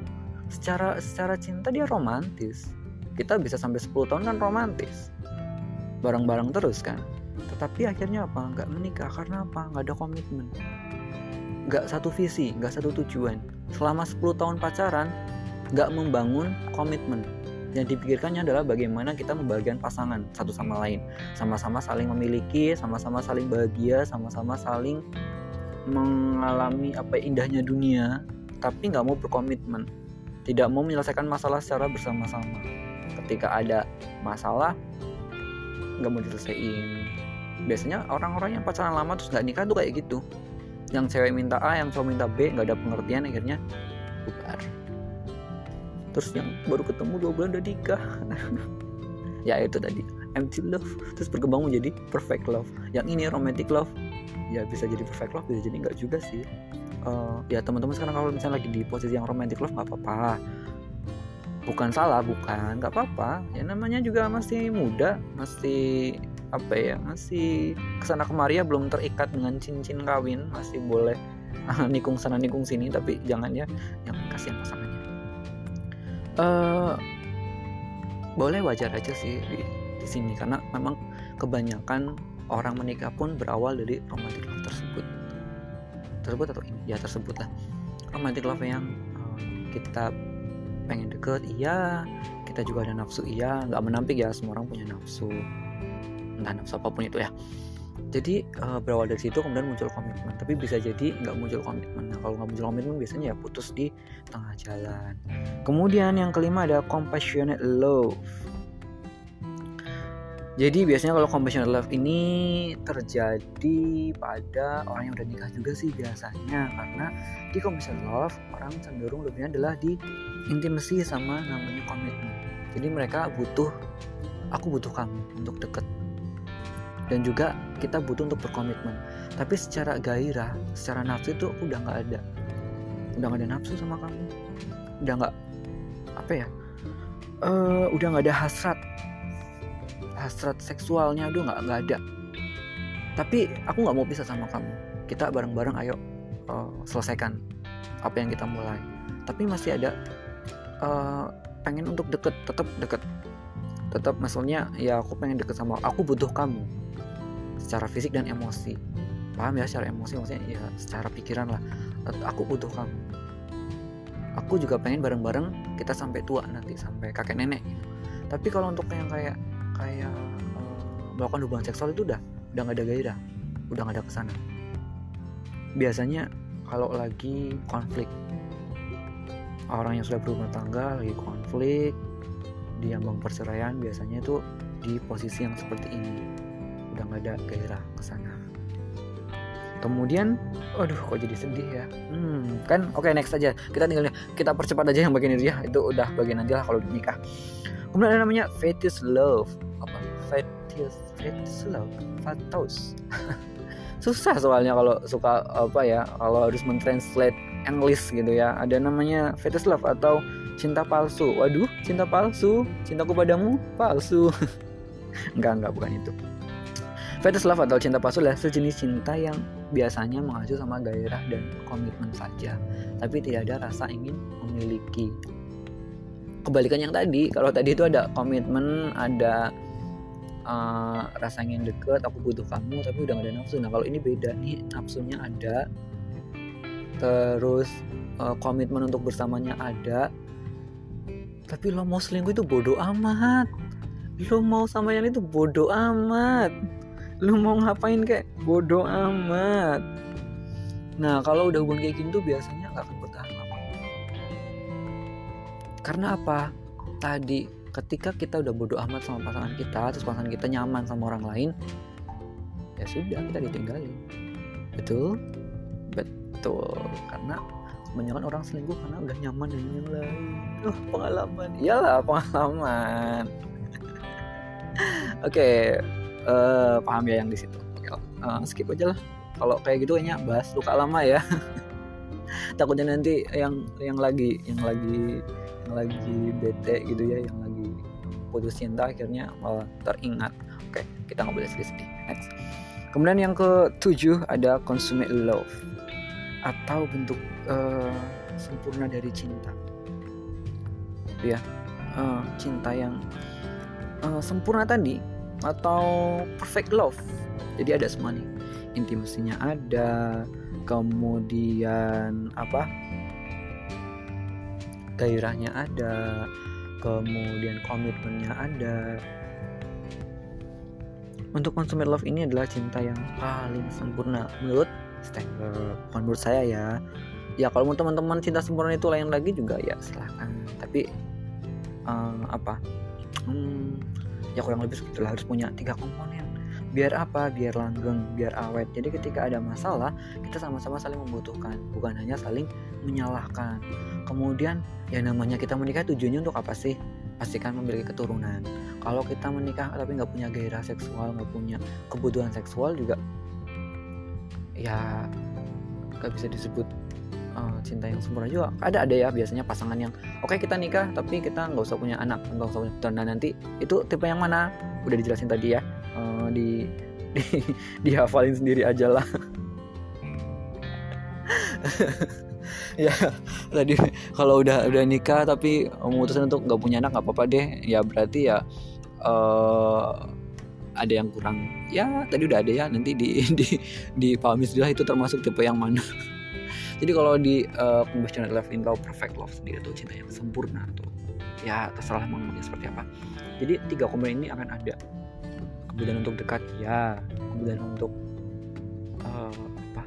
[0.47, 2.71] Secara secara cinta dia romantis.
[3.13, 5.11] Kita bisa sampai 10 tahun kan romantis.
[5.99, 6.97] Bareng-bareng terus kan.
[7.53, 8.53] Tetapi akhirnya apa?
[8.55, 9.69] Nggak menikah karena apa?
[9.73, 10.47] Nggak ada komitmen.
[11.67, 13.39] Nggak satu visi, nggak satu tujuan.
[13.75, 15.11] Selama 10 tahun pacaran,
[15.75, 17.25] nggak membangun komitmen.
[17.73, 21.01] Yang dipikirkannya adalah bagaimana kita membagikan pasangan satu sama lain.
[21.33, 25.01] Sama-sama saling memiliki, sama-sama saling bahagia, sama-sama saling
[25.87, 28.23] mengalami apa indahnya dunia
[28.63, 29.83] tapi nggak mau berkomitmen.
[30.43, 32.59] Tidak mau menyelesaikan masalah secara bersama-sama.
[33.23, 33.83] Ketika ada
[34.23, 34.75] masalah
[35.99, 37.07] nggak mau diselesaikan.
[37.67, 40.17] Biasanya orang-orang yang pacaran lama terus nggak nikah tuh kayak gitu.
[40.95, 43.55] Yang cewek minta A yang cowok minta B nggak ada pengertian akhirnya
[44.23, 44.59] bubar.
[46.15, 48.03] Terus yang baru ketemu dua bulan udah nikah.
[49.43, 49.99] Ya itu tadi.
[50.39, 50.87] Empty love.
[51.19, 52.71] Terus berkembang menjadi perfect love.
[52.95, 53.91] Yang ini romantic love
[54.53, 56.45] ya bisa jadi perfect love bisa jadi enggak juga sih.
[57.03, 60.37] Uh, ya teman-teman sekarang kalau misalnya lagi di posisi yang romantic love nggak apa-apa.
[61.65, 63.41] Bukan salah bukan nggak apa-apa.
[63.57, 66.21] Ya namanya juga masih muda masih
[66.53, 70.47] apa ya masih ke sana kemari ya belum terikat dengan cincin kawin.
[70.53, 71.17] Masih boleh
[71.93, 73.65] nikung sana nikung sini tapi jangan ya
[74.05, 75.01] yang kasihan pasangannya.
[76.33, 76.93] Uh,
[78.33, 79.61] boleh wajar aja sih di,
[80.01, 80.97] di sini karena memang
[81.37, 82.17] kebanyakan
[82.53, 85.05] orang menikah pun berawal dari romantic love tersebut.
[86.23, 87.49] Tersebut atau ya tersebut lah.
[88.13, 89.37] Romantic love yang uh,
[89.73, 90.13] kita
[90.85, 92.05] pengen deket iya.
[92.45, 93.65] Kita juga ada nafsu iya.
[93.65, 95.27] Nggak menampik ya semua orang punya nafsu.
[96.39, 97.29] Entah nafsu apa pun itu ya.
[98.13, 100.33] Jadi uh, berawal dari situ kemudian muncul komitmen.
[100.37, 102.13] Tapi bisa jadi nggak muncul komitmen.
[102.13, 103.89] Nah kalau nggak muncul komitmen biasanya ya putus di
[104.29, 105.13] tengah jalan.
[105.65, 108.13] Kemudian yang kelima ada compassionate love
[110.53, 112.21] jadi biasanya kalau compassionate love ini
[112.85, 116.69] terjadi pada orang yang udah nikah juga sih biasanya.
[116.77, 117.09] Karena
[117.49, 119.97] di compassionate love orang cenderung lebihnya adalah di
[120.53, 122.29] intimacy sama namanya komitmen.
[122.77, 123.73] Jadi mereka butuh
[124.53, 125.85] aku butuh kamu untuk deket.
[127.09, 128.93] Dan juga kita butuh untuk berkomitmen.
[129.33, 132.19] Tapi secara gairah, secara nafsu itu udah nggak ada,
[133.17, 134.23] udah nggak ada nafsu sama kamu,
[135.01, 135.33] udah nggak
[136.13, 136.47] apa ya,
[137.41, 138.77] uh, udah nggak ada hasrat
[140.23, 141.97] hasrat seksualnya aduh nggak nggak ada.
[143.19, 144.71] Tapi aku nggak mau pisah sama kamu.
[145.05, 145.95] Kita bareng-bareng ayo
[146.47, 147.37] uh, selesaikan
[148.01, 148.79] apa yang kita mulai.
[149.27, 149.91] Tapi masih ada
[150.81, 151.27] uh,
[151.67, 153.01] pengen untuk deket tetap deket.
[153.93, 156.63] Tetap maksudnya ya aku pengen deket sama aku butuh kamu.
[157.61, 158.73] Secara fisik dan emosi.
[159.37, 161.61] Paham ya secara emosi maksudnya ya secara pikiran lah.
[162.33, 162.97] Aku butuh kamu.
[164.33, 167.85] Aku juga pengen bareng-bareng kita sampai tua nanti sampai kakek nenek gitu.
[168.29, 169.35] tapi kalau untuk yang kayak
[169.83, 170.15] kayak
[170.55, 170.79] uh,
[171.19, 172.19] melakukan hubungan seksual itu udah
[172.55, 173.17] udah nggak ada gairah
[173.67, 174.33] udah nggak ada ke sana
[175.75, 176.31] biasanya
[176.71, 178.07] kalau lagi konflik
[179.67, 181.91] orang yang sudah berumah tangga lagi konflik
[182.79, 184.43] di ambang perceraian biasanya itu
[184.83, 186.19] di posisi yang seperti ini.
[186.91, 188.43] Udah nggak ada gairah ke sana
[189.83, 190.39] kemudian
[190.79, 191.85] aduh kok jadi sedih ya?
[192.07, 193.51] Hmm, kan oke okay, next aja.
[193.51, 195.59] Kita tinggal kita percepat aja yang bagian itu ya.
[195.59, 197.19] Itu udah bagian nanti lah kalau nikah.
[197.91, 199.51] Kemudian ada namanya fetish love
[202.21, 202.97] fatos
[204.03, 207.35] susah soalnya kalau suka apa ya kalau harus mentranslate
[207.67, 208.55] English gitu ya.
[208.59, 210.19] Ada namanya fetish love atau
[210.59, 211.31] cinta palsu.
[211.39, 212.67] Waduh cinta palsu.
[212.83, 214.29] Cintaku padamu palsu.
[215.37, 216.11] Enggak enggak bukan itu.
[217.23, 219.39] Fetish love atau cinta palsu adalah sejenis cinta yang
[219.71, 222.59] biasanya mengacu sama gairah dan komitmen saja
[222.99, 225.07] tapi tidak ada rasa ingin memiliki.
[226.43, 229.55] Kebalikan yang tadi kalau tadi itu ada komitmen ada
[230.43, 233.55] uh, rasa ingin deket aku butuh kamu tapi udah gak ada nafsu.
[233.59, 235.67] Nah kalau ini beda nih nafsunya ada.
[237.01, 237.69] Terus
[238.21, 240.13] uh, komitmen untuk bersamanya ada.
[241.47, 243.47] Tapi lo mau selingkuh itu bodoh amat.
[244.21, 246.53] Lo mau sama yang itu bodoh amat.
[247.19, 249.81] Lo mau ngapain kayak bodoh amat.
[251.01, 253.03] Nah kalau udah hubungan kayak tuh biasanya nggak akan
[255.83, 256.47] karena apa?
[257.03, 257.43] Tadi
[257.73, 261.49] ketika kita udah bodoh amat sama pasangan kita terus pasangan kita nyaman sama orang lain
[262.77, 263.93] ya sudah kita ditinggalin.
[264.77, 265.17] Betul?
[265.93, 266.77] Betul.
[267.09, 267.37] Karena
[267.93, 270.21] kebanyakan orang selingkuh karena udah nyaman dengan yang lain.
[270.65, 271.49] Oh pengalaman.
[271.61, 273.25] Iyalah pengalaman.
[275.25, 275.55] Oke okay,
[276.25, 277.57] uh, eh, paham ya yang di situ.
[278.23, 278.99] Uh, skip aja lah.
[279.37, 281.21] Kalau kayak gitu kayaknya bahas luka lama ya.
[282.57, 285.21] Takutnya nanti yang yang lagi yang lagi
[285.69, 287.37] yang lagi bete gitu ya yang
[288.33, 290.33] putus cinta akhirnya malah teringat.
[290.73, 291.89] Oke kita nggak boleh sedih-sedih.
[292.09, 292.33] Next.
[292.89, 295.49] Kemudian yang ketujuh ada consummate love
[296.41, 297.93] atau bentuk uh,
[298.35, 299.53] sempurna dari cinta.
[301.21, 301.37] Ya
[301.93, 302.97] uh, cinta yang
[304.01, 304.97] uh, sempurna tadi
[305.45, 306.97] atau perfect love.
[307.61, 308.25] Jadi ada semua nih.
[308.73, 310.25] Intimasinya ada
[310.65, 312.65] kemudian apa?
[314.97, 316.25] Gairahnya ada
[316.83, 318.99] kemudian komitmennya ada.
[321.33, 324.67] Untuk consumer love ini adalah cinta yang paling sempurna menurut
[325.01, 326.65] Stengel bukan menurut saya ya.
[327.39, 330.29] Ya kalau mau teman-teman cinta sempurna itu lain lagi juga ya silahkan.
[330.61, 330.85] Tapi
[331.87, 332.59] uh, apa?
[333.25, 333.79] Hmm,
[334.35, 336.22] ya kurang lebih harus punya tiga komponen
[336.73, 337.29] biar apa?
[337.29, 338.67] Biar langgeng biar awet.
[338.73, 339.93] Jadi ketika ada masalah
[340.25, 341.55] kita sama-sama saling membutuhkan.
[341.71, 342.49] Bukan hanya saling
[342.81, 343.61] menyalahkan.
[344.09, 344.59] Kemudian
[344.89, 346.73] ya namanya kita menikah tujuannya untuk apa sih?
[347.21, 348.41] Pastikan memiliki keturunan.
[348.81, 352.99] Kalau kita menikah tapi nggak punya gairah seksual nggak punya kebutuhan seksual juga
[354.53, 355.07] ya
[355.97, 356.67] nggak bisa disebut
[357.37, 358.51] uh, cinta yang sempurna juga.
[358.59, 361.95] Ada ada ya biasanya pasangan yang oke okay, kita nikah tapi kita nggak usah punya
[361.95, 363.29] anak nggak usah punya keturunan nanti.
[363.63, 364.51] Itu tipe yang mana?
[364.83, 365.62] Udah dijelasin tadi ya
[366.33, 366.67] di,
[367.13, 367.39] di
[367.85, 369.05] dihafalin sendiri aja lah.
[372.73, 372.93] Ya
[373.53, 373.77] tadi
[374.17, 377.45] kalau udah udah nikah tapi memutuskan untuk nggak punya anak nggak apa-apa deh.
[377.61, 378.41] Ya berarti ya
[379.05, 380.09] uh,
[380.73, 381.69] ada yang kurang.
[381.69, 383.47] Ya tadi udah ada ya nanti di di
[383.93, 385.81] di pahami itu termasuk tipe yang mana.
[386.81, 390.65] Jadi kalau di uh, compassionate love in love perfect love sendiri itu cinta yang sempurna
[390.73, 390.89] tuh.
[391.45, 392.83] Ya terserah mau seperti apa.
[393.37, 394.73] Jadi tiga komponen ini akan ada
[395.73, 397.01] kemudian untuk dekat ya.
[397.33, 397.91] Kemudian untuk
[399.01, 399.83] uh, apa?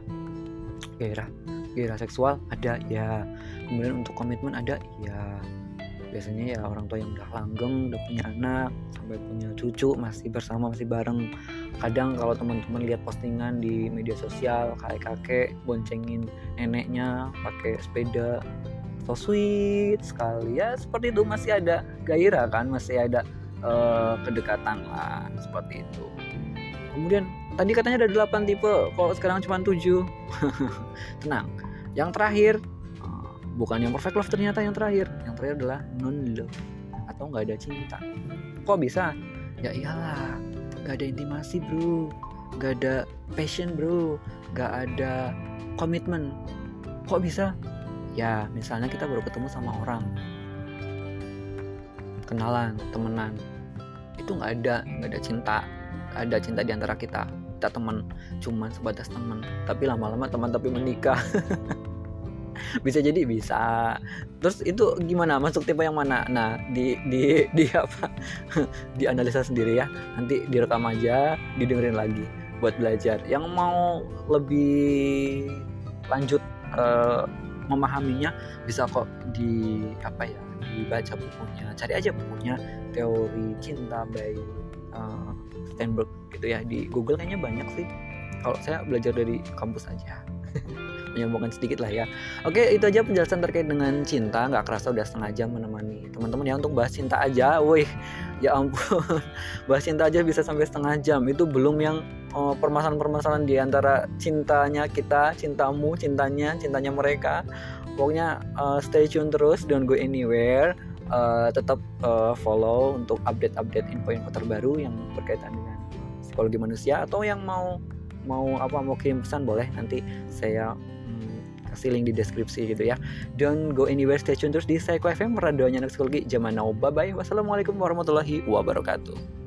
[0.98, 1.30] Gairah
[1.76, 3.22] gairah seksual ada ya.
[3.68, 5.20] Kemudian untuk komitmen ada ya.
[6.08, 10.72] Biasanya ya orang tua yang udah langgeng udah punya anak sampai punya cucu masih bersama
[10.72, 11.28] masih bareng.
[11.76, 16.24] Kadang kalau teman-teman lihat postingan di media sosial kakek-kakek boncengin
[16.56, 18.40] neneknya pakai sepeda.
[19.04, 20.56] So sweet sekali.
[20.56, 23.20] Ya seperti itu masih ada gairah kan masih ada
[23.66, 26.06] uh, kedekatan lah seperti itu.
[26.94, 29.76] Kemudian tadi katanya ada 8 tipe kalau sekarang cuma 7
[31.20, 31.50] tenang
[31.92, 32.56] yang terakhir
[33.56, 35.08] bukan yang perfect love ternyata yang terakhir.
[35.24, 36.56] Yang terakhir adalah non love
[37.08, 37.98] atau nggak ada cinta.
[38.68, 39.16] Kok bisa?
[39.64, 40.36] Ya iyalah
[40.84, 42.12] nggak ada intimasi bro.
[42.60, 42.94] Nggak ada
[43.34, 44.20] passion bro.
[44.52, 45.32] Nggak ada
[45.80, 46.30] komitmen
[47.08, 47.56] kok bisa?
[48.12, 50.04] Ya misalnya kita baru ketemu sama orang.
[52.28, 53.32] Kenalan temenan
[54.26, 55.58] itu nggak ada nggak ada cinta
[56.10, 57.22] nggak ada cinta di antara kita.
[57.56, 58.04] Kita teman
[58.42, 59.44] cuman sebatas teman.
[59.64, 61.16] Tapi lama-lama teman tapi menikah.
[62.80, 63.94] Bisa jadi bisa.
[64.40, 65.36] Terus itu gimana?
[65.36, 66.24] Masuk tipe yang mana?
[66.32, 68.08] Nah di di di apa?
[68.98, 69.84] Di analisa sendiri ya.
[70.16, 72.24] Nanti direkam aja didengerin lagi
[72.64, 73.20] buat belajar.
[73.28, 74.00] Yang mau
[74.32, 75.52] lebih
[76.08, 76.40] lanjut
[76.80, 77.28] uh,
[77.66, 78.30] memahaminya
[78.64, 81.66] bisa kok di apa ya dibaca bukunya.
[81.76, 82.54] Cari aja bukunya
[82.96, 84.34] teori cinta by
[84.96, 85.30] uh,
[85.74, 86.62] Steinberg gitu ya.
[86.64, 87.86] Di Google kayaknya banyak sih.
[88.40, 90.22] Kalau saya belajar dari kampus aja
[91.16, 92.04] menyombongkan sedikit lah ya.
[92.44, 94.44] Oke itu aja penjelasan terkait dengan cinta.
[94.46, 97.58] Nggak kerasa udah setengah jam menemani teman-teman ya untuk bahas cinta aja.
[97.64, 97.88] Wih
[98.44, 99.00] ya ampun.
[99.68, 101.24] Bahas cinta aja bisa sampai setengah jam.
[101.24, 102.04] Itu belum yang
[102.36, 107.42] oh, permasalahan-permasalahan di antara cintanya kita cintamu cintanya cintanya mereka.
[107.96, 109.64] Pokoknya uh, stay tune terus.
[109.64, 110.76] Don't go anywhere.
[111.06, 115.78] Uh, tetap uh, follow untuk update-update info-info terbaru yang berkaitan dengan
[116.18, 117.78] psikologi manusia atau yang mau
[118.26, 119.70] mau apa mau kirim pesan boleh.
[119.78, 120.74] Nanti saya
[121.76, 122.96] kasih link di deskripsi gitu ya.
[123.36, 126.72] Don't go anywhere stay tune terus di Psycho FM radionya anak psikologi zaman now.
[126.72, 129.45] Bye bye wassalamualaikum warahmatullahi wabarakatuh